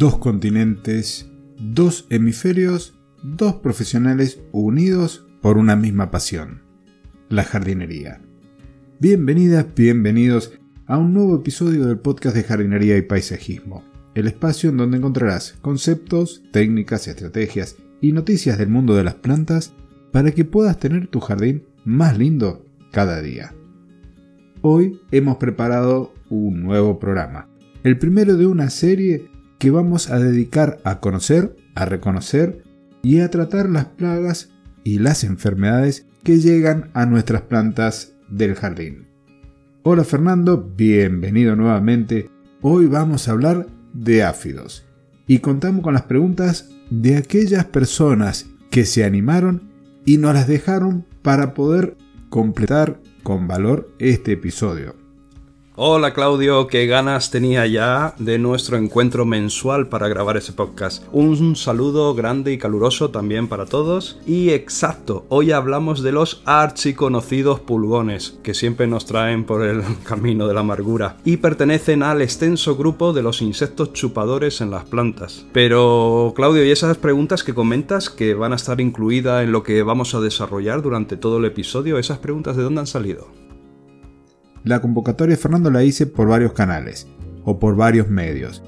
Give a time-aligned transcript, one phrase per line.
[0.00, 6.62] dos continentes, dos hemisferios, dos profesionales unidos por una misma pasión,
[7.28, 8.22] la jardinería.
[8.98, 14.78] Bienvenidas, bienvenidos a un nuevo episodio del podcast de jardinería y paisajismo, el espacio en
[14.78, 19.74] donde encontrarás conceptos, técnicas, estrategias y noticias del mundo de las plantas
[20.12, 23.54] para que puedas tener tu jardín más lindo cada día.
[24.62, 27.50] Hoy hemos preparado un nuevo programa,
[27.84, 29.29] el primero de una serie
[29.60, 32.64] que vamos a dedicar a conocer, a reconocer
[33.02, 34.48] y a tratar las plagas
[34.84, 39.06] y las enfermedades que llegan a nuestras plantas del jardín.
[39.82, 42.30] Hola Fernando, bienvenido nuevamente.
[42.62, 44.86] Hoy vamos a hablar de áfidos
[45.26, 49.70] y contamos con las preguntas de aquellas personas que se animaron
[50.06, 51.98] y nos las dejaron para poder
[52.30, 54.99] completar con valor este episodio.
[55.76, 61.04] Hola Claudio, qué ganas tenía ya de nuestro encuentro mensual para grabar ese podcast.
[61.12, 64.18] Un saludo grande y caluroso también para todos.
[64.26, 70.48] Y exacto, hoy hablamos de los archiconocidos pulgones, que siempre nos traen por el camino
[70.48, 75.46] de la amargura, y pertenecen al extenso grupo de los insectos chupadores en las plantas.
[75.52, 79.84] Pero Claudio, ¿y esas preguntas que comentas que van a estar incluidas en lo que
[79.84, 83.39] vamos a desarrollar durante todo el episodio, esas preguntas de dónde han salido?
[84.64, 87.06] La convocatoria Fernando la hice por varios canales
[87.44, 88.62] o por varios medios.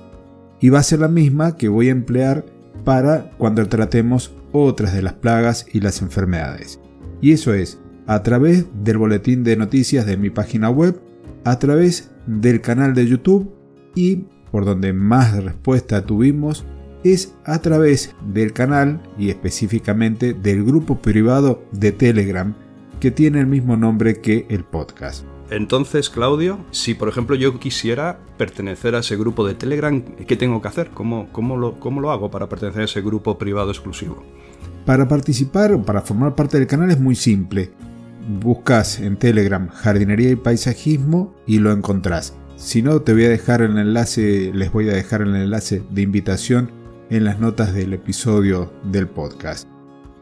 [0.60, 2.46] Y va a ser la misma que voy a emplear
[2.84, 6.80] para cuando tratemos otras de las plagas y las enfermedades.
[7.20, 11.00] Y eso es a través del boletín de noticias de mi página web,
[11.44, 13.52] a través del canal de YouTube
[13.94, 16.64] y por donde más respuesta tuvimos
[17.04, 22.54] es a través del canal y específicamente del grupo privado de Telegram
[23.00, 25.31] que tiene el mismo nombre que el podcast.
[25.52, 30.62] Entonces, Claudio, si por ejemplo yo quisiera pertenecer a ese grupo de Telegram, ¿qué tengo
[30.62, 30.88] que hacer?
[30.94, 34.22] ¿Cómo, cómo, lo, cómo lo hago para pertenecer a ese grupo privado exclusivo?
[34.86, 37.70] Para participar o para formar parte del canal es muy simple.
[38.40, 42.34] Buscas en Telegram jardinería y paisajismo y lo encontrás.
[42.56, 46.00] Si no, te voy a dejar el enlace, les voy a dejar el enlace de
[46.00, 46.70] invitación
[47.10, 49.68] en las notas del episodio del podcast.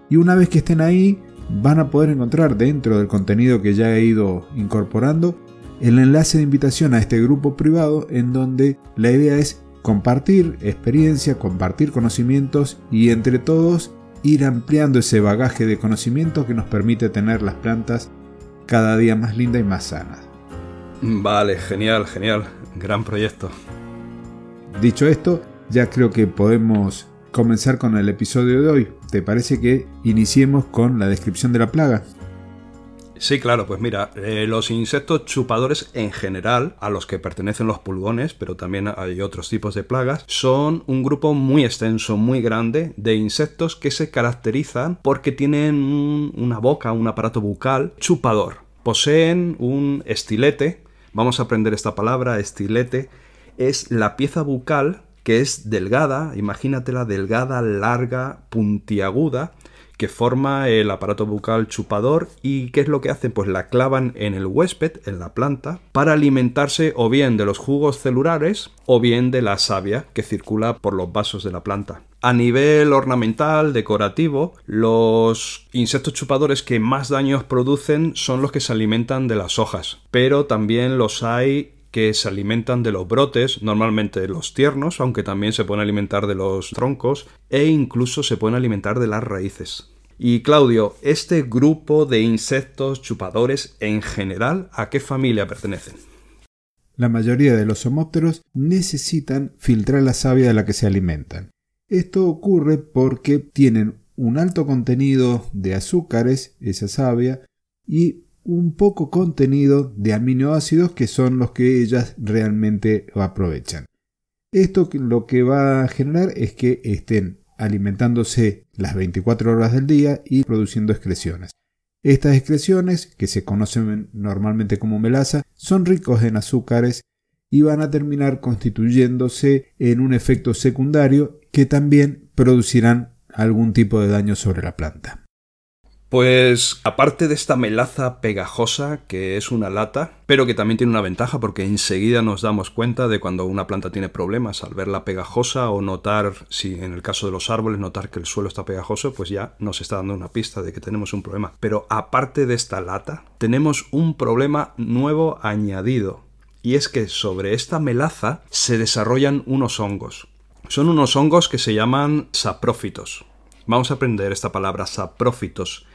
[0.09, 1.22] Y una vez que estén ahí,
[1.62, 5.37] van a poder encontrar dentro del contenido que ya he ido incorporando
[5.81, 11.39] el enlace de invitación a este grupo privado en donde la idea es compartir experiencia,
[11.39, 17.41] compartir conocimientos y entre todos ir ampliando ese bagaje de conocimiento que nos permite tener
[17.41, 18.10] las plantas
[18.66, 20.21] cada día más lindas y más sanas.
[21.00, 22.44] Vale, genial, genial,
[22.77, 23.50] gran proyecto.
[24.83, 28.89] Dicho esto, ya creo que podemos comenzar con el episodio de hoy.
[29.10, 32.04] ¿Te parece que iniciemos con la descripción de la plaga?
[33.19, 37.81] Sí, claro, pues mira, eh, los insectos chupadores en general, a los que pertenecen los
[37.81, 42.94] pulgones, pero también hay otros tipos de plagas, son un grupo muy extenso, muy grande
[42.97, 48.59] de insectos que se caracterizan porque tienen una boca, un aparato bucal chupador.
[48.84, 50.82] Poseen un estilete,
[51.12, 53.10] vamos a aprender esta palabra, estilete,
[53.59, 59.52] es la pieza bucal que es delgada, imagínatela delgada, larga, puntiaguda,
[59.96, 64.12] que forma el aparato bucal chupador y qué es lo que hacen pues la clavan
[64.16, 68.98] en el huésped, en la planta, para alimentarse o bien de los jugos celulares o
[68.98, 72.02] bien de la savia que circula por los vasos de la planta.
[72.22, 78.72] A nivel ornamental, decorativo, los insectos chupadores que más daños producen son los que se
[78.72, 84.27] alimentan de las hojas, pero también los hay que se alimentan de los brotes, normalmente
[84.28, 88.99] los tiernos, aunque también se pueden alimentar de los troncos e incluso se pueden alimentar
[89.01, 89.91] de las raíces.
[90.19, 95.95] Y Claudio, este grupo de insectos chupadores en general, ¿a qué familia pertenecen?
[96.97, 101.51] La mayoría de los homópteros necesitan filtrar la savia de la que se alimentan.
[101.89, 107.41] Esto ocurre porque tienen un alto contenido de azúcares, esa savia,
[107.87, 113.87] y un poco contenido de aminoácidos que son los que ellas realmente aprovechan.
[114.53, 120.22] Esto lo que va a generar es que estén alimentándose las 24 horas del día
[120.25, 121.51] y produciendo excreciones.
[122.03, 127.03] Estas excreciones, que se conocen normalmente como melaza, son ricos en azúcares
[127.51, 134.09] y van a terminar constituyéndose en un efecto secundario que también producirán algún tipo de
[134.09, 135.20] daño sobre la planta.
[136.10, 141.03] Pues aparte de esta melaza pegajosa que es una lata, pero que también tiene una
[141.03, 145.71] ventaja porque enseguida nos damos cuenta de cuando una planta tiene problemas al verla pegajosa
[145.71, 149.15] o notar, si en el caso de los árboles, notar que el suelo está pegajoso,
[149.15, 151.53] pues ya nos está dando una pista de que tenemos un problema.
[151.60, 156.24] Pero aparte de esta lata, tenemos un problema nuevo añadido.
[156.60, 160.27] Y es que sobre esta melaza se desarrollan unos hongos
[160.68, 163.24] Son unos hongos que se llaman saprófitos.
[163.66, 165.86] Vamos a aprender esta palabra saprófitos.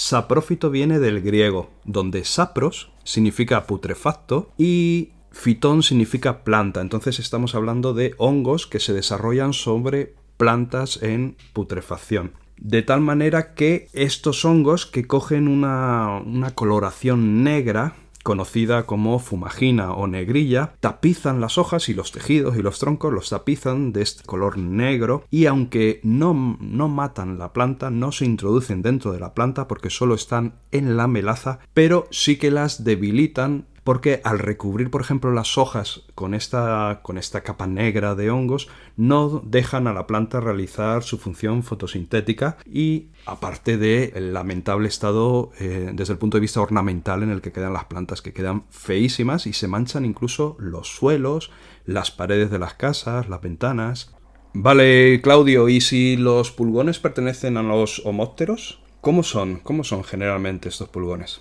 [0.00, 6.80] Saprófito viene del griego, donde sapros significa putrefacto y fitón significa planta.
[6.80, 12.32] Entonces estamos hablando de hongos que se desarrollan sobre plantas en putrefacción.
[12.56, 19.92] De tal manera que estos hongos que cogen una, una coloración negra conocida como fumagina
[19.92, 24.24] o negrilla, tapizan las hojas y los tejidos y los troncos los tapizan de este
[24.24, 29.34] color negro y aunque no, no matan la planta, no se introducen dentro de la
[29.34, 34.90] planta porque solo están en la melaza, pero sí que las debilitan porque al recubrir,
[34.90, 39.92] por ejemplo, las hojas con esta, con esta capa negra de hongos, no dejan a
[39.92, 46.36] la planta realizar su función fotosintética y aparte del lamentable estado eh, desde el punto
[46.36, 50.04] de vista ornamental en el que quedan las plantas, que quedan feísimas y se manchan
[50.04, 51.50] incluso los suelos,
[51.86, 54.14] las paredes de las casas, las ventanas.
[54.52, 58.82] Vale, Claudio, ¿y si los pulgones pertenecen a los homópteros?
[59.00, 59.60] ¿Cómo son?
[59.60, 61.40] ¿Cómo son generalmente estos pulgones?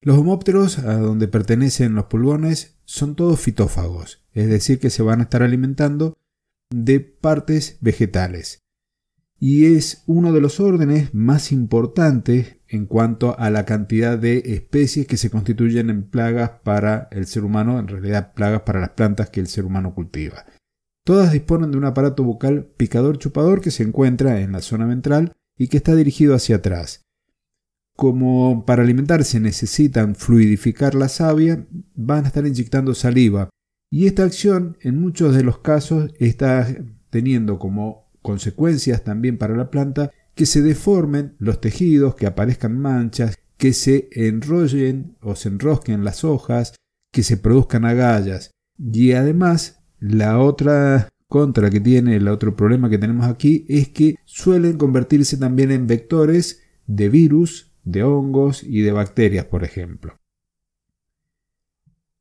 [0.00, 5.20] Los homópteros, a donde pertenecen los pulgones, son todos fitófagos, es decir, que se van
[5.20, 6.16] a estar alimentando
[6.70, 8.62] de partes vegetales.
[9.40, 15.06] Y es uno de los órdenes más importantes en cuanto a la cantidad de especies
[15.06, 19.30] que se constituyen en plagas para el ser humano, en realidad plagas para las plantas
[19.30, 20.44] que el ser humano cultiva.
[21.04, 25.32] Todas disponen de un aparato bucal picador chupador que se encuentra en la zona ventral
[25.56, 27.07] y que está dirigido hacia atrás
[27.98, 31.66] como para alimentarse necesitan fluidificar la savia,
[31.96, 33.50] van a estar inyectando saliva.
[33.90, 36.64] Y esta acción en muchos de los casos está
[37.10, 43.34] teniendo como consecuencias también para la planta que se deformen los tejidos, que aparezcan manchas,
[43.56, 46.76] que se enrollen o se enrosquen las hojas,
[47.12, 48.52] que se produzcan agallas.
[48.78, 54.14] Y además, la otra contra que tiene, el otro problema que tenemos aquí es que
[54.24, 60.18] suelen convertirse también en vectores de virus de hongos y de bacterias, por ejemplo.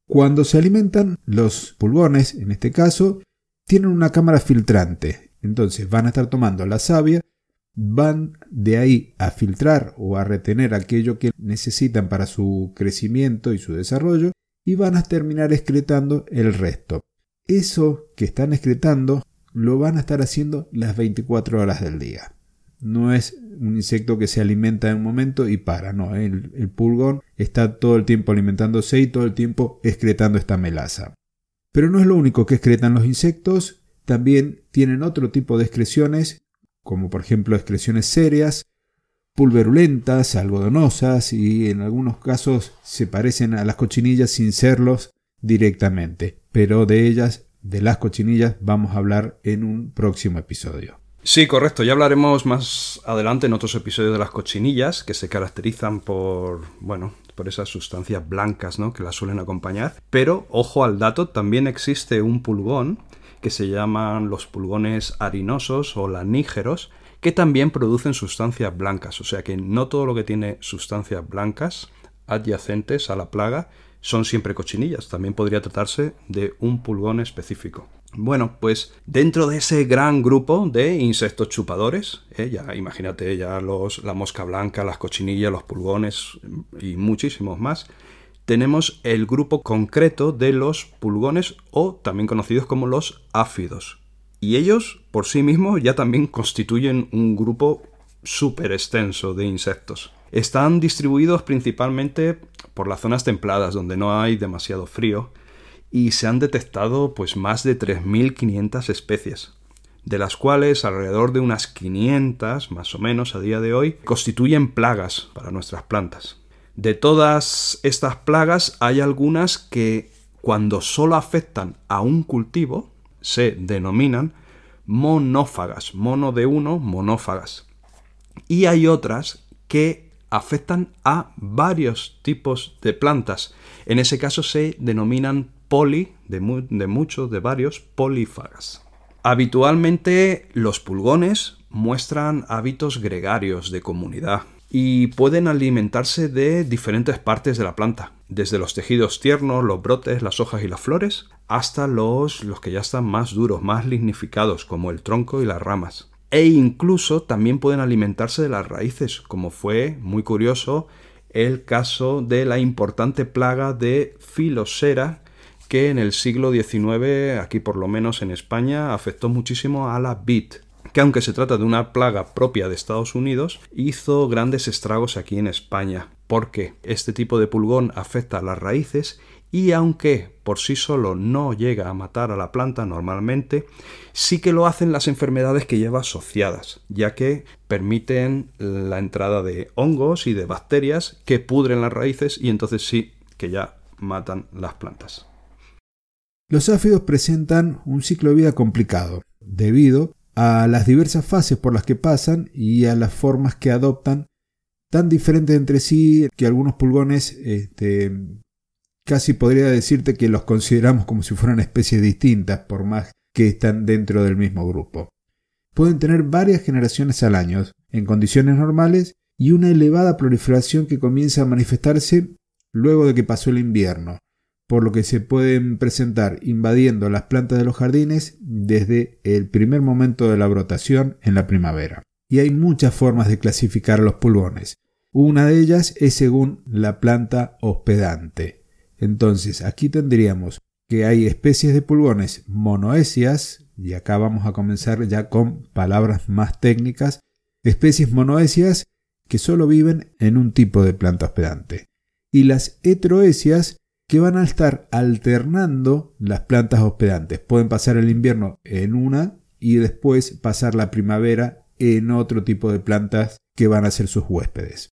[0.06, 3.22] Cuando se alimentan, los pulgones, en este caso,
[3.66, 5.32] tienen una cámara filtrante.
[5.42, 7.22] Entonces van a estar tomando la savia,
[7.76, 13.60] van de ahí a filtrar o a retener aquello que necesitan para su crecimiento y
[13.60, 14.32] su desarrollo
[14.64, 17.02] y van a terminar excretando el resto.
[17.46, 19.24] Eso que están excretando
[19.54, 22.34] lo van a estar haciendo las 24 horas del día.
[22.80, 26.70] No es un insecto que se alimenta en un momento y para, no, el, el
[26.70, 31.14] pulgón está todo el tiempo alimentándose y todo el tiempo excretando esta melaza.
[31.72, 36.42] Pero no es lo único que excretan los insectos, también tienen otro tipo de excreciones,
[36.82, 38.66] como por ejemplo excreciones serias,
[39.36, 45.12] pulverulentas, algodonosas y en algunos casos se parecen a las cochinillas sin serlos
[45.42, 46.40] directamente.
[46.52, 51.00] Pero de ellas, de las cochinillas, vamos a hablar en un próximo episodio.
[51.30, 51.84] Sí, correcto.
[51.84, 57.16] Ya hablaremos más adelante en otros episodios de las cochinillas, que se caracterizan por, bueno,
[57.36, 58.94] por esas sustancias blancas, ¿no?
[58.94, 60.02] Que las suelen acompañar.
[60.10, 63.00] Pero, ojo al dato, también existe un pulgón
[63.42, 69.20] que se llaman los pulgones harinosos o lanígeros, que también producen sustancias blancas.
[69.20, 71.90] O sea que no todo lo que tiene sustancias blancas
[72.26, 73.68] adyacentes a la plaga
[74.00, 75.10] son siempre cochinillas.
[75.10, 77.90] También podría tratarse de un pulgón específico.
[78.20, 82.50] Bueno, pues dentro de ese gran grupo de insectos chupadores, ¿eh?
[82.50, 86.40] ya imagínate ya los, la mosca blanca, las cochinillas, los pulgones
[86.82, 87.86] y muchísimos más,
[88.46, 94.00] tenemos el grupo concreto de los pulgones o también conocidos como los áfidos.
[94.40, 97.84] Y ellos por sí mismos ya también constituyen un grupo
[98.24, 100.12] súper extenso de insectos.
[100.32, 102.40] Están distribuidos principalmente
[102.74, 105.30] por las zonas templadas donde no hay demasiado frío
[105.92, 109.54] y se han detectado pues más de 3.500 especies,
[110.06, 114.72] de las cuales alrededor de unas 500 más o menos a día de hoy constituyen
[114.72, 116.38] plagas para nuestras plantas.
[116.76, 122.92] De todas estas plagas hay algunas que cuando solo afectan a un cultivo
[123.22, 124.34] se denominan
[124.86, 127.66] monófagas, mono de uno, monófagas.
[128.48, 133.54] Y hay otras que afectan a varios tipos de plantas.
[133.86, 138.84] En ese caso se denominan poli, de, muchos, de varios, polífagas.
[139.24, 147.64] Habitualmente los pulgones muestran hábitos gregarios de comunidad y pueden alimentarse de diferentes partes de
[147.64, 152.44] la planta, desde los tejidos tiernos, los brotes, las hojas y las flores, hasta los,
[152.44, 156.10] los que ya están más duros, más lignificados, como el tronco y las ramas.
[156.30, 160.88] E incluso también pueden alimentarse de las raíces, como fue muy curioso
[161.30, 165.22] el caso de la importante plaga de filosera
[165.68, 170.16] que en el siglo XIX, aquí por lo menos en España, afectó muchísimo a la
[170.16, 170.54] vid,
[170.94, 175.38] que aunque se trata de una plaga propia de Estados Unidos, hizo grandes estragos aquí
[175.38, 179.20] en España, porque este tipo de pulgón afecta a las raíces
[179.52, 183.66] y aunque por sí solo no llega a matar a la planta normalmente,
[184.12, 189.72] sí que lo hacen las enfermedades que lleva asociadas, ya que permiten la entrada de
[189.76, 194.74] hongos y de bacterias que pudren las raíces y entonces sí que ya matan las
[194.76, 195.28] plantas.
[196.50, 201.84] Los áfidos presentan un ciclo de vida complicado, debido a las diversas fases por las
[201.84, 204.28] que pasan y a las formas que adoptan,
[204.90, 208.12] tan diferentes entre sí que algunos pulgones este,
[209.06, 213.86] casi podría decirte que los consideramos como si fueran especies distintas, por más que están
[213.86, 215.10] dentro del mismo grupo.
[215.74, 221.42] Pueden tener varias generaciones al año, en condiciones normales, y una elevada proliferación que comienza
[221.42, 222.36] a manifestarse
[222.74, 224.18] luego de que pasó el invierno,
[224.68, 229.82] por lo que se pueden presentar invadiendo las plantas de los jardines desde el primer
[229.82, 232.04] momento de la brotación en la primavera.
[232.30, 234.76] Y hay muchas formas de clasificar los pulgones.
[235.14, 238.66] Una de ellas es según la planta hospedante.
[238.98, 240.60] Entonces, aquí tendríamos
[240.90, 246.60] que hay especies de pulgones monoecias, y acá vamos a comenzar ya con palabras más
[246.60, 247.20] técnicas,
[247.64, 248.86] especies monoecias
[249.28, 251.86] que solo viven en un tipo de planta hospedante,
[252.32, 257.40] y las heteroecias que van a estar alternando las plantas hospedantes.
[257.40, 262.80] Pueden pasar el invierno en una y después pasar la primavera en otro tipo de
[262.80, 264.92] plantas que van a ser sus huéspedes.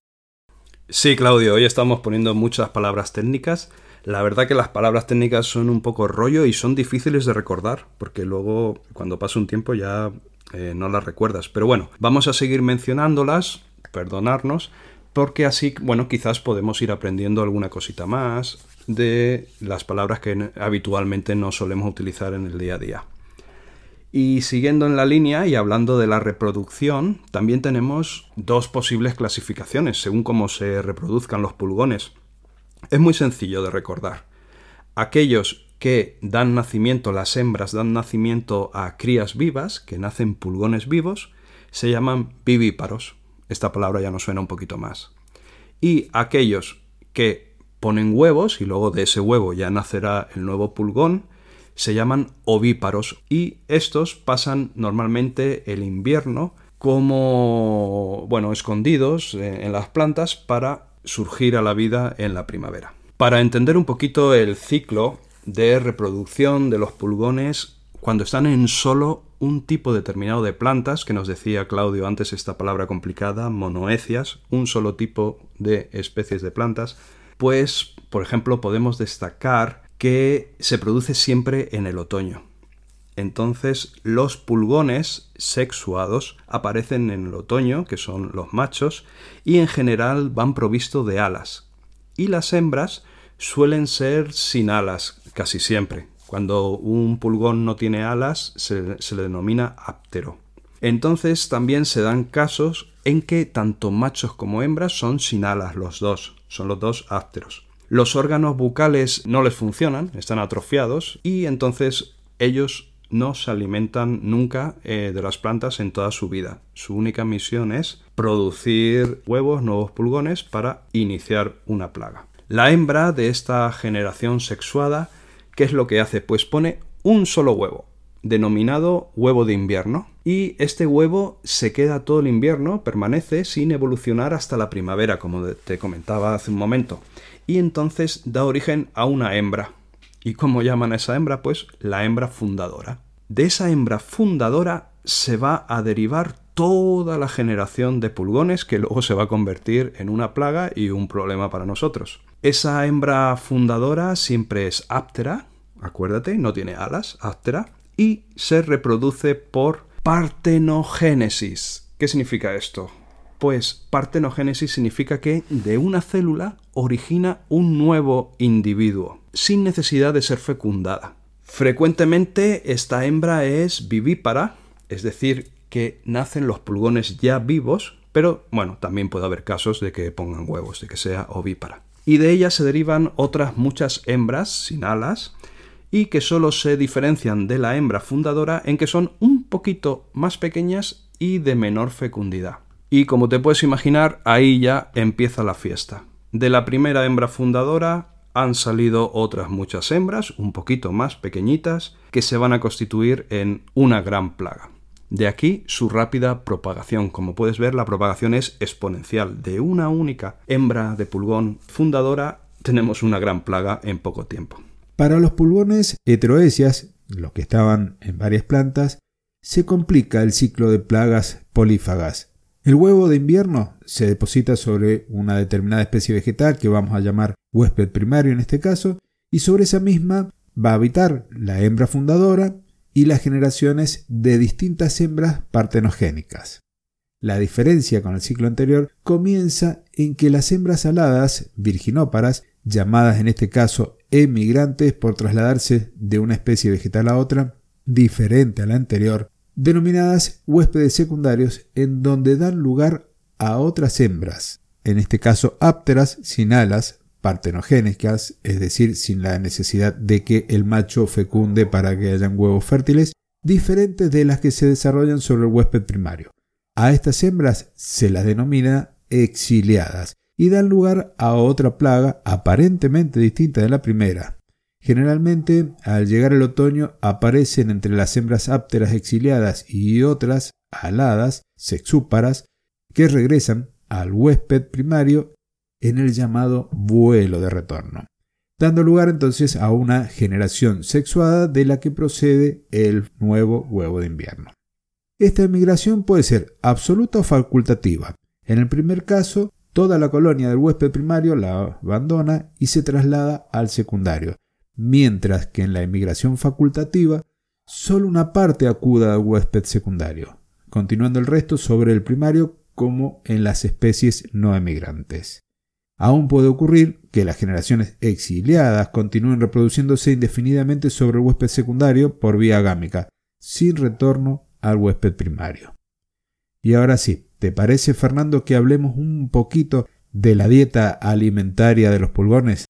[0.90, 3.70] Sí, Claudio, hoy estamos poniendo muchas palabras técnicas
[4.06, 7.88] la verdad que las palabras técnicas son un poco rollo y son difíciles de recordar,
[7.98, 10.12] porque luego cuando pasa un tiempo ya
[10.54, 11.50] eh, no las recuerdas.
[11.50, 14.72] Pero bueno, vamos a seguir mencionándolas, perdonarnos,
[15.12, 21.36] porque así, bueno, quizás podemos ir aprendiendo alguna cosita más de las palabras que habitualmente
[21.36, 23.04] no solemos utilizar en el día a día.
[24.12, 30.02] Y siguiendo en la línea y hablando de la reproducción, también tenemos dos posibles clasificaciones
[30.02, 32.14] según cómo se reproduzcan los pulgones.
[32.92, 34.26] Es muy sencillo de recordar.
[34.96, 41.34] Aquellos que dan nacimiento, las hembras dan nacimiento a crías vivas, que nacen pulgones vivos,
[41.72, 43.16] se llaman vivíparos.
[43.50, 45.12] Esta palabra ya nos suena un poquito más.
[45.82, 46.80] Y aquellos
[47.12, 51.24] que ponen huevos y luego de ese huevo ya nacerá el nuevo pulgón,
[51.76, 60.36] se llaman ovíparos y estos pasan normalmente el invierno como, bueno, escondidos en las plantas
[60.36, 62.94] para surgir a la vida en la primavera.
[63.18, 69.24] Para entender un poquito el ciclo de reproducción de los pulgones cuando están en solo
[69.40, 74.68] un tipo determinado de plantas, que nos decía Claudio antes esta palabra complicada, monoecias, un
[74.68, 76.98] solo tipo de especies de plantas,
[77.38, 82.44] pues, por ejemplo, podemos destacar que se produce siempre en el otoño.
[83.16, 89.06] Entonces los pulgones sexuados aparecen en el otoño, que son los machos,
[89.44, 91.70] y en general van provistos de alas.
[92.18, 93.04] Y las hembras
[93.38, 96.08] suelen ser sin alas, casi siempre.
[96.28, 100.38] Cuando un pulgón no tiene alas se, le denomina áptero.
[100.82, 106.00] Entonces también se dan casos en que tanto machos como hembras son sin alas los
[106.00, 107.66] dos, son los dos ápteros.
[107.88, 114.76] Los órganos bucales no les funcionan, están atrofiados y entonces ellos no se alimentan nunca
[114.84, 116.62] eh, de las plantas en toda su vida.
[116.74, 122.26] Su única misión es producir huevos, nuevos pulgones, para iniciar una plaga.
[122.48, 125.10] La hembra de esta generación sexuada,
[125.56, 126.22] ¿qué es lo que hace?
[126.22, 127.86] Pues pone un solo huevo,
[128.26, 134.34] denominado huevo de invierno, y este huevo se queda todo el invierno, permanece sin evolucionar
[134.34, 137.00] hasta la primavera, como te comentaba hace un momento,
[137.48, 139.72] y entonces da origen a una hembra,
[140.26, 141.44] ¿Y cómo llaman a esa hembra?
[141.44, 142.98] Pues la hembra fundadora.
[143.30, 149.04] De esa hembra fundadora se va a derivar toda la generación de pulgones que luego
[149.04, 152.22] se va a convertir en una plaga y un problema para nosotros.
[152.42, 155.46] Esa hembra fundadora siempre es áptera,
[155.80, 161.90] acuérdate, no tiene alas, áptera, y se reproduce por partenogénesis.
[161.98, 162.92] ¿Qué significa esto?
[163.40, 170.38] Pues partenogénesis significa que de una célula origina un nuevo individuo, sin necesidad de ser
[170.38, 171.16] fecundada.
[171.44, 174.56] Frecuentemente esta hembra es vivípara,
[174.90, 179.92] es decir, que nacen los pulgones ya vivos, pero bueno, también puede haber casos de
[179.92, 181.82] que pongan huevos, de que sea ovípara.
[182.06, 185.36] Y de ella se derivan otras muchas hembras sin alas,
[185.96, 190.38] y que solo se diferencian de la hembra fundadora en que son un poquito más
[190.38, 192.58] pequeñas y de menor fecundidad.
[192.90, 196.04] Y como te puedes imaginar, ahí ya empieza la fiesta.
[196.34, 202.22] De la primera hembra fundadora han salido otras muchas hembras, un poquito más pequeñitas, que
[202.22, 204.72] se van a constituir en una gran plaga.
[205.10, 207.10] De aquí su rápida propagación.
[207.10, 209.42] Como puedes ver, la propagación es exponencial.
[209.42, 214.58] De una única hembra de pulgón fundadora tenemos una gran plaga en poco tiempo.
[214.96, 219.00] Para los pulgones heteroesias, los que estaban en varias plantas,
[219.42, 222.32] se complica el ciclo de plagas polífagas.
[222.64, 227.36] El huevo de invierno se deposita sobre una determinada especie vegetal que vamos a llamar
[227.54, 228.98] huésped primario en este caso,
[229.30, 232.56] y sobre esa misma va a habitar la hembra fundadora
[232.94, 236.62] y las generaciones de distintas hembras partenogénicas.
[237.20, 243.28] La diferencia con el ciclo anterior comienza en que las hembras aladas, virginóparas, llamadas en
[243.28, 247.56] este caso emigrantes por trasladarse de una especie vegetal a otra,
[247.86, 254.98] diferente a la anterior, denominadas huéspedes secundarios, en donde dan lugar a otras hembras, en
[254.98, 261.08] este caso ápteras sin alas, partenogénicas, es decir, sin la necesidad de que el macho
[261.08, 265.84] fecunde para que hayan huevos fértiles, diferentes de las que se desarrollan sobre el huésped
[265.84, 266.32] primario.
[266.76, 273.62] A estas hembras se las denomina exiliadas y dan lugar a otra plaga aparentemente distinta
[273.62, 274.38] de la primera.
[274.82, 282.46] Generalmente, al llegar el otoño, aparecen entre las hembras ápteras exiliadas y otras aladas, sexúparas,
[282.94, 285.34] que regresan al huésped primario
[285.82, 288.06] en el llamado vuelo de retorno,
[288.60, 294.08] dando lugar entonces a una generación sexuada de la que procede el nuevo huevo de
[294.08, 294.52] invierno.
[295.20, 298.16] Esta emigración puede ser absoluta o facultativa.
[298.46, 303.50] En el primer caso, toda la colonia del huésped primario la abandona y se traslada
[303.52, 304.38] al secundario,
[304.74, 307.24] mientras que en la emigración facultativa,
[307.68, 310.40] solo una parte acuda al huésped secundario,
[310.70, 315.42] continuando el resto sobre el primario como en las especies no emigrantes.
[315.98, 322.38] Aún puede ocurrir que las generaciones exiliadas continúen reproduciéndose indefinidamente sobre el huésped secundario por
[322.38, 323.10] vía gámica,
[323.42, 325.76] sin retorno al huésped primario.
[326.62, 332.00] Y ahora sí, ¿te parece Fernando que hablemos un poquito de la dieta alimentaria de
[332.00, 332.66] los pulgones?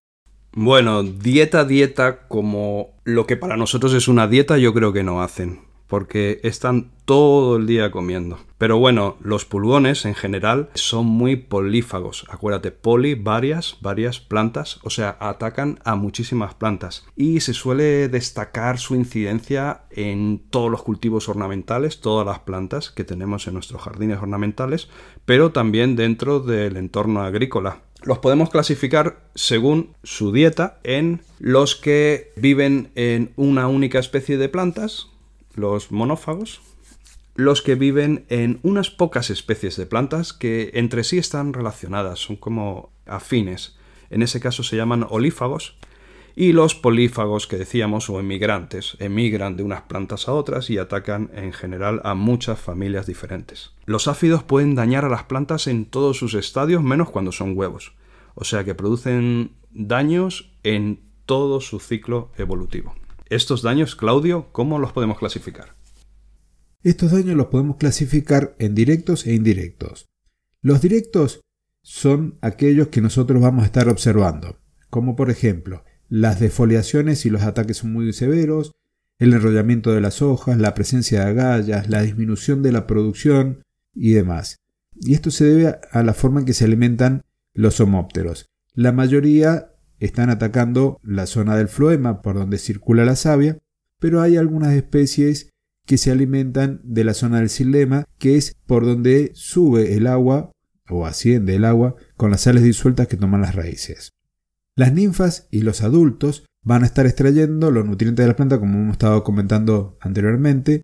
[0.51, 5.21] Bueno, dieta, dieta, como lo que para nosotros es una dieta, yo creo que no
[5.21, 8.37] hacen porque están todo el día comiendo.
[8.57, 12.25] Pero bueno, los pulgones en general son muy polífagos.
[12.29, 17.05] Acuérdate, poli, varias, varias plantas, o sea, atacan a muchísimas plantas.
[17.17, 23.03] Y se suele destacar su incidencia en todos los cultivos ornamentales, todas las plantas que
[23.03, 24.87] tenemos en nuestros jardines ornamentales,
[25.25, 27.81] pero también dentro del entorno agrícola.
[28.03, 34.47] Los podemos clasificar según su dieta en los que viven en una única especie de
[34.47, 35.07] plantas,
[35.55, 36.61] los monófagos,
[37.35, 42.37] los que viven en unas pocas especies de plantas que entre sí están relacionadas, son
[42.37, 43.77] como afines.
[44.09, 45.77] En ese caso se llaman olífagos.
[46.37, 51.29] Y los polífagos que decíamos o emigrantes, emigran de unas plantas a otras y atacan
[51.33, 53.71] en general a muchas familias diferentes.
[53.85, 57.93] Los áfidos pueden dañar a las plantas en todos sus estadios menos cuando son huevos,
[58.33, 62.95] o sea que producen daños en todo su ciclo evolutivo.
[63.29, 65.73] Estos daños, Claudio, ¿cómo los podemos clasificar?
[66.85, 70.07] Estos daños los podemos clasificar en directos e indirectos.
[70.61, 71.41] Los directos
[71.81, 74.59] son aquellos que nosotros vamos a estar observando,
[74.91, 78.75] como por ejemplo las defoliaciones si los ataques son muy severos,
[79.17, 83.63] el enrollamiento de las hojas, la presencia de agallas, la disminución de la producción
[83.95, 84.57] y demás.
[84.93, 87.23] Y esto se debe a la forma en que se alimentan
[87.55, 88.45] los homópteros.
[88.75, 93.57] La mayoría están atacando la zona del floema por donde circula la savia,
[93.97, 95.54] pero hay algunas especies
[95.85, 100.51] que se alimentan de la zona del xilema, que es por donde sube el agua
[100.89, 104.11] o asciende el agua con las sales disueltas que toman las raíces.
[104.75, 108.79] Las ninfas y los adultos van a estar extrayendo los nutrientes de la planta como
[108.79, 110.83] hemos estado comentando anteriormente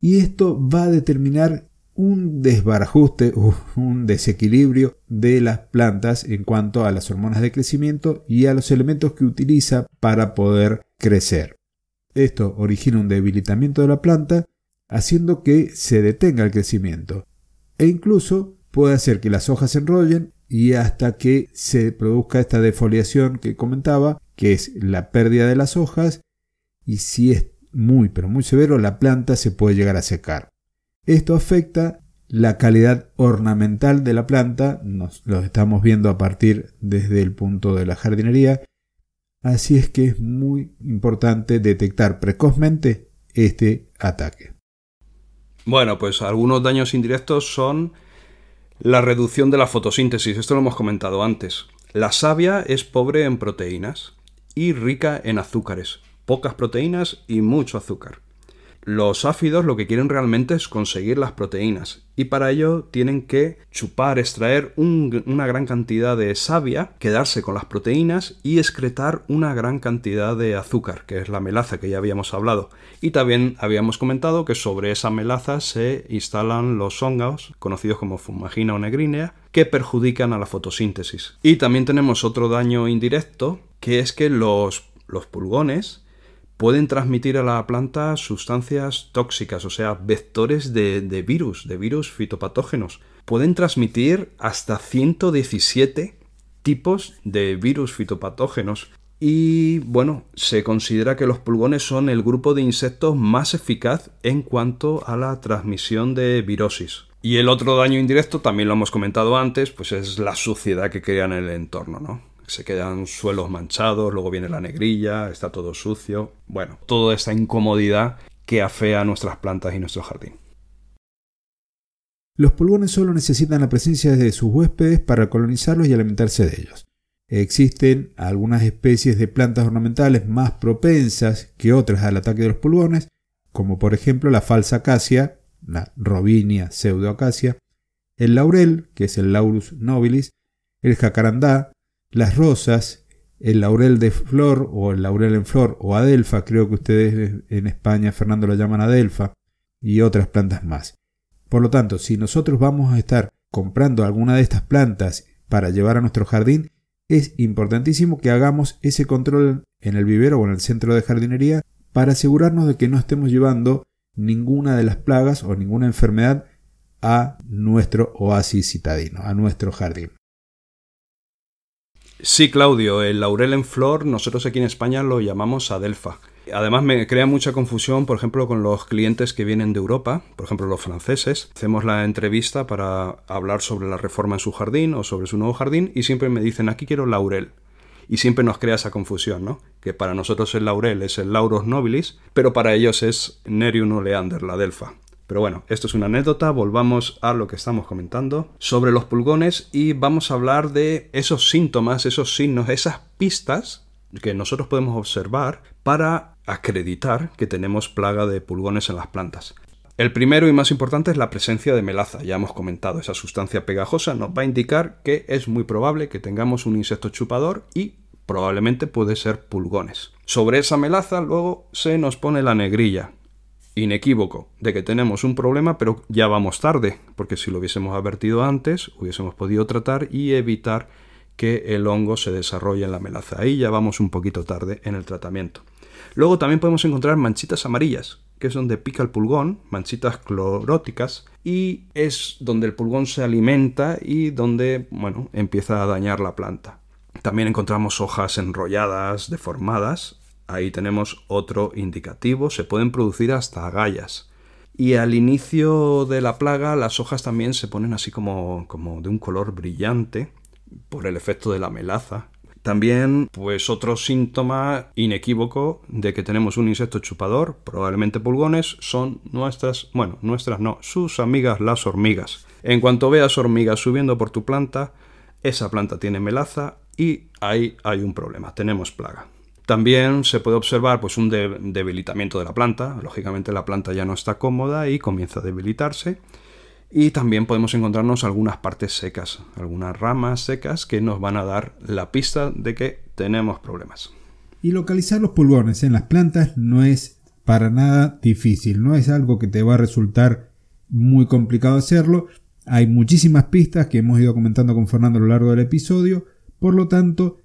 [0.00, 6.84] y esto va a determinar un desbarajuste o un desequilibrio de las plantas en cuanto
[6.84, 11.57] a las hormonas de crecimiento y a los elementos que utiliza para poder crecer.
[12.18, 14.44] Esto origina un debilitamiento de la planta,
[14.88, 17.24] haciendo que se detenga el crecimiento
[17.78, 22.60] e incluso puede hacer que las hojas se enrollen y hasta que se produzca esta
[22.60, 26.22] defoliación que comentaba, que es la pérdida de las hojas
[26.84, 30.48] y si es muy pero muy severo la planta se puede llegar a secar.
[31.06, 37.22] Esto afecta la calidad ornamental de la planta, nos lo estamos viendo a partir desde
[37.22, 38.62] el punto de la jardinería,
[39.42, 44.54] así es que es muy importante detectar precozmente este ataque.
[45.64, 47.92] Bueno, pues algunos daños indirectos son
[48.80, 51.66] la reducción de la fotosíntesis, esto lo hemos comentado antes.
[51.92, 54.14] La savia es pobre en proteínas
[54.54, 58.20] y rica en azúcares, pocas proteínas y mucho azúcar.
[58.82, 63.58] Los áfidos lo que quieren realmente es conseguir las proteínas y para ello tienen que
[63.70, 69.78] chupar, extraer una gran cantidad de savia, quedarse con las proteínas y excretar una gran
[69.78, 72.70] cantidad de azúcar, que es la melaza que ya habíamos hablado.
[73.00, 78.74] Y también habíamos comentado que sobre esa melaza se instalan los hongos, conocidos como fumagina
[78.74, 81.38] o negrinea, que perjudican a la fotosíntesis.
[81.40, 86.02] Y también tenemos otro daño indirecto, que es que los, los pulgones
[86.58, 93.00] pueden transmitir a la planta sustancias tóxicas, o sea, vectores de, virus, de virus fitopatógenos.
[93.24, 96.18] Pueden transmitir hasta 117
[96.62, 98.90] tipos de virus fitopatógenos.
[99.20, 104.42] Y bueno, se considera que los pulgones son el grupo de insectos más eficaz en
[104.42, 107.04] cuanto a la transmisión de virosis.
[107.22, 111.02] Y el otro daño indirecto, también lo hemos comentado antes, pues es la suciedad que
[111.02, 112.27] crean en el entorno, ¿no?
[112.48, 116.32] Se quedan suelos manchados, luego viene la negrilla, está todo sucio.
[116.46, 120.36] Bueno, toda esta incomodidad que afea nuestras plantas y nuestro jardín.
[122.36, 126.86] Los pulgones solo necesitan la presencia de sus huéspedes para colonizarlos y alimentarse de ellos.
[127.28, 133.08] Existen algunas especies de plantas ornamentales más propensas que otras al ataque de los pulgones,
[133.52, 137.58] como por ejemplo la falsa acacia, la Robinia pseudoacacia,
[138.16, 140.30] el laurel, que es el Laurus nobilis,
[140.82, 141.72] el jacarandá,
[142.10, 143.06] las rosas,
[143.40, 147.66] el laurel de flor o el laurel en flor o adelfa, creo que ustedes en
[147.66, 149.32] España, Fernando, lo llaman adelfa,
[149.80, 150.94] y otras plantas más.
[151.48, 155.96] Por lo tanto, si nosotros vamos a estar comprando alguna de estas plantas para llevar
[155.96, 156.70] a nuestro jardín,
[157.08, 161.62] es importantísimo que hagamos ese control en el vivero o en el centro de jardinería
[161.92, 166.44] para asegurarnos de que no estemos llevando ninguna de las plagas o ninguna enfermedad
[167.00, 170.10] a nuestro oasis citadino, a nuestro jardín.
[172.20, 176.18] Sí, Claudio, el laurel en flor nosotros aquí en España lo llamamos adelfa.
[176.52, 180.46] Además me crea mucha confusión, por ejemplo, con los clientes que vienen de Europa, por
[180.46, 181.48] ejemplo los franceses.
[181.54, 185.54] Hacemos la entrevista para hablar sobre la reforma en su jardín o sobre su nuevo
[185.54, 187.50] jardín y siempre me dicen aquí quiero laurel.
[188.08, 189.60] Y siempre nos crea esa confusión, ¿no?
[189.80, 194.42] Que para nosotros el laurel es el Laurus nobilis, pero para ellos es Nerium oleander,
[194.42, 194.94] la adelfa.
[195.28, 199.68] Pero bueno, esto es una anécdota, volvamos a lo que estamos comentando sobre los pulgones
[199.72, 203.86] y vamos a hablar de esos síntomas, esos signos, esas pistas
[204.22, 209.54] que nosotros podemos observar para acreditar que tenemos plaga de pulgones en las plantas.
[209.98, 212.22] El primero y más importante es la presencia de melaza.
[212.22, 216.20] Ya hemos comentado, esa sustancia pegajosa nos va a indicar que es muy probable que
[216.20, 220.12] tengamos un insecto chupador y probablemente puede ser pulgones.
[220.24, 223.12] Sobre esa melaza luego se nos pone la negrilla,
[223.74, 228.44] inequívoco de que tenemos un problema, pero ya vamos tarde, porque si lo hubiésemos advertido
[228.44, 230.88] antes, hubiésemos podido tratar y evitar
[231.36, 233.36] que el hongo se desarrolle en la melaza.
[233.40, 235.62] Ahí ya vamos un poquito tarde en el tratamiento.
[236.14, 241.84] Luego también podemos encontrar manchitas amarillas, que es donde pica el pulgón, manchitas cloróticas, y
[241.94, 246.80] es donde el pulgón se alimenta y donde, bueno, empieza a dañar la planta.
[247.22, 250.17] También encontramos hojas enrolladas, deformadas,
[250.48, 254.30] Ahí tenemos otro indicativo, se pueden producir hasta agallas.
[254.74, 259.10] Y al inicio de la plaga las hojas también se ponen así como, como de
[259.10, 260.32] un color brillante
[260.88, 262.28] por el efecto de la melaza.
[262.62, 269.90] También, pues otro síntoma inequívoco de que tenemos un insecto chupador, probablemente pulgones, son nuestras,
[269.92, 272.46] bueno, nuestras no, sus amigas las hormigas.
[272.62, 274.92] En cuanto veas hormigas subiendo por tu planta,
[275.42, 279.26] esa planta tiene melaza y ahí hay un problema, tenemos plaga.
[279.68, 282.98] También se puede observar pues, un debilitamiento de la planta.
[283.02, 286.16] Lógicamente la planta ya no está cómoda y comienza a debilitarse.
[286.90, 291.74] Y también podemos encontrarnos algunas partes secas, algunas ramas secas que nos van a dar
[291.86, 294.10] la pista de que tenemos problemas.
[294.62, 299.38] Y localizar los pulgones en las plantas no es para nada difícil, no es algo
[299.38, 300.48] que te va a resultar
[300.88, 302.28] muy complicado hacerlo.
[302.64, 306.24] Hay muchísimas pistas que hemos ido comentando con Fernando a lo largo del episodio,
[306.58, 307.42] por lo tanto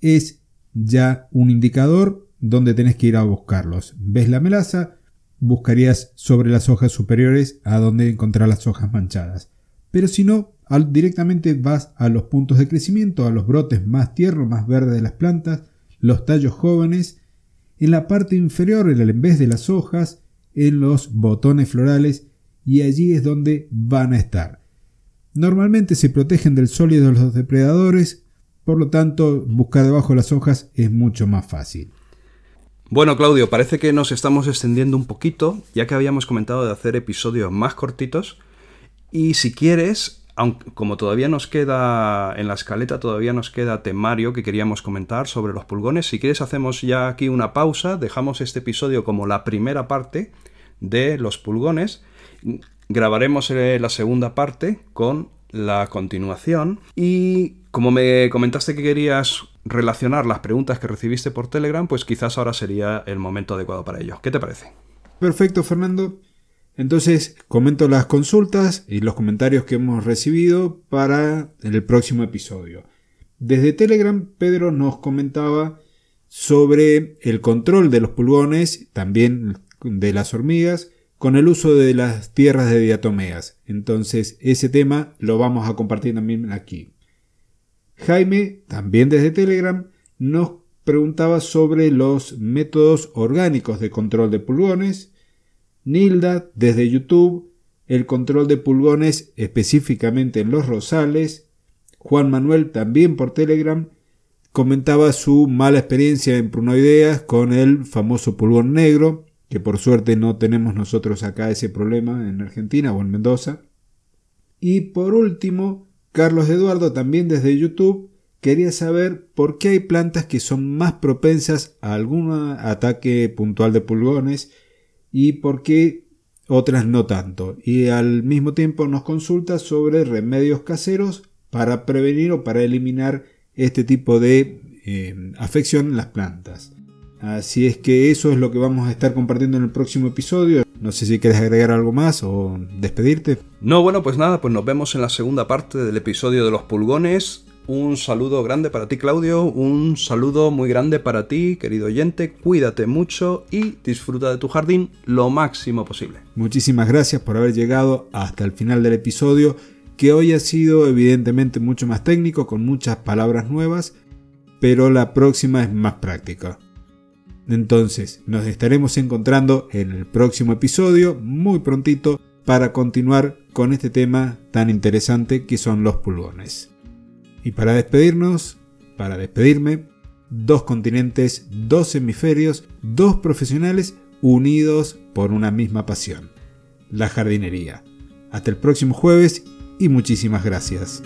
[0.00, 0.43] es
[0.74, 3.94] ya un indicador donde tenés que ir a buscarlos.
[3.98, 4.96] ¿Ves la melaza?
[5.40, 9.50] Buscarías sobre las hojas superiores a donde encontrar las hojas manchadas.
[9.90, 10.52] Pero si no,
[10.90, 15.02] directamente vas a los puntos de crecimiento, a los brotes más tiernos, más verdes de
[15.02, 15.62] las plantas,
[16.00, 17.20] los tallos jóvenes,
[17.78, 20.22] en la parte inferior, en vez de las hojas,
[20.54, 22.26] en los botones florales,
[22.64, 24.62] y allí es donde van a estar.
[25.34, 28.23] Normalmente se protegen del sol y de los depredadores
[28.64, 31.90] por lo tanto, buscar debajo de las hojas es mucho más fácil.
[32.90, 36.96] Bueno, Claudio, parece que nos estamos extendiendo un poquito, ya que habíamos comentado de hacer
[36.96, 38.38] episodios más cortitos.
[39.10, 40.24] Y si quieres,
[40.74, 45.52] como todavía nos queda en la escaleta, todavía nos queda temario que queríamos comentar sobre
[45.52, 46.06] los pulgones.
[46.06, 50.32] Si quieres, hacemos ya aquí una pausa, dejamos este episodio como la primera parte
[50.80, 52.02] de los pulgones.
[52.88, 56.80] Grabaremos eh, la segunda parte con la continuación.
[56.96, 62.36] Y como me comentaste que querías relacionar las preguntas que recibiste por Telegram, pues quizás
[62.36, 64.18] ahora sería el momento adecuado para ello.
[64.22, 64.72] ¿Qué te parece?
[65.20, 66.20] Perfecto, Fernando.
[66.76, 72.82] Entonces, comento las consultas y los comentarios que hemos recibido para el próximo episodio.
[73.38, 75.78] Desde Telegram, Pedro nos comentaba
[76.26, 80.90] sobre el control de los pulgones, también de las hormigas,
[81.24, 83.58] con el uso de las tierras de diatomeas.
[83.64, 86.92] Entonces, ese tema lo vamos a compartir también aquí.
[87.96, 89.86] Jaime, también desde Telegram,
[90.18, 95.14] nos preguntaba sobre los métodos orgánicos de control de pulgones.
[95.82, 97.50] Nilda, desde YouTube,
[97.86, 101.48] el control de pulgones específicamente en los rosales.
[101.96, 103.88] Juan Manuel, también por Telegram,
[104.52, 110.36] comentaba su mala experiencia en prunoideas con el famoso pulgón negro, que por suerte no
[110.36, 113.62] tenemos nosotros acá ese problema en Argentina o en Mendoza.
[114.60, 120.38] Y por último, Carlos Eduardo, también desde YouTube, quería saber por qué hay plantas que
[120.38, 124.52] son más propensas a algún ataque puntual de pulgones
[125.10, 126.04] y por qué
[126.48, 127.56] otras no tanto.
[127.64, 133.82] Y al mismo tiempo nos consulta sobre remedios caseros para prevenir o para eliminar este
[133.82, 136.73] tipo de eh, afección en las plantas.
[137.24, 140.62] Así es que eso es lo que vamos a estar compartiendo en el próximo episodio.
[140.78, 143.38] No sé si quieres agregar algo más o despedirte.
[143.62, 146.62] No, bueno, pues nada, pues nos vemos en la segunda parte del episodio de los
[146.64, 147.46] pulgones.
[147.66, 149.42] Un saludo grande para ti, Claudio.
[149.44, 152.34] Un saludo muy grande para ti, querido oyente.
[152.34, 156.18] Cuídate mucho y disfruta de tu jardín lo máximo posible.
[156.34, 159.56] Muchísimas gracias por haber llegado hasta el final del episodio,
[159.96, 163.94] que hoy ha sido evidentemente mucho más técnico, con muchas palabras nuevas,
[164.60, 166.58] pero la próxima es más práctica.
[167.48, 174.38] Entonces, nos estaremos encontrando en el próximo episodio, muy prontito, para continuar con este tema
[174.50, 176.70] tan interesante que son los pulgones.
[177.42, 178.56] Y para despedirnos,
[178.96, 179.86] para despedirme,
[180.30, 186.30] dos continentes, dos hemisferios, dos profesionales unidos por una misma pasión,
[186.90, 187.84] la jardinería.
[188.30, 189.44] Hasta el próximo jueves
[189.78, 191.02] y muchísimas gracias.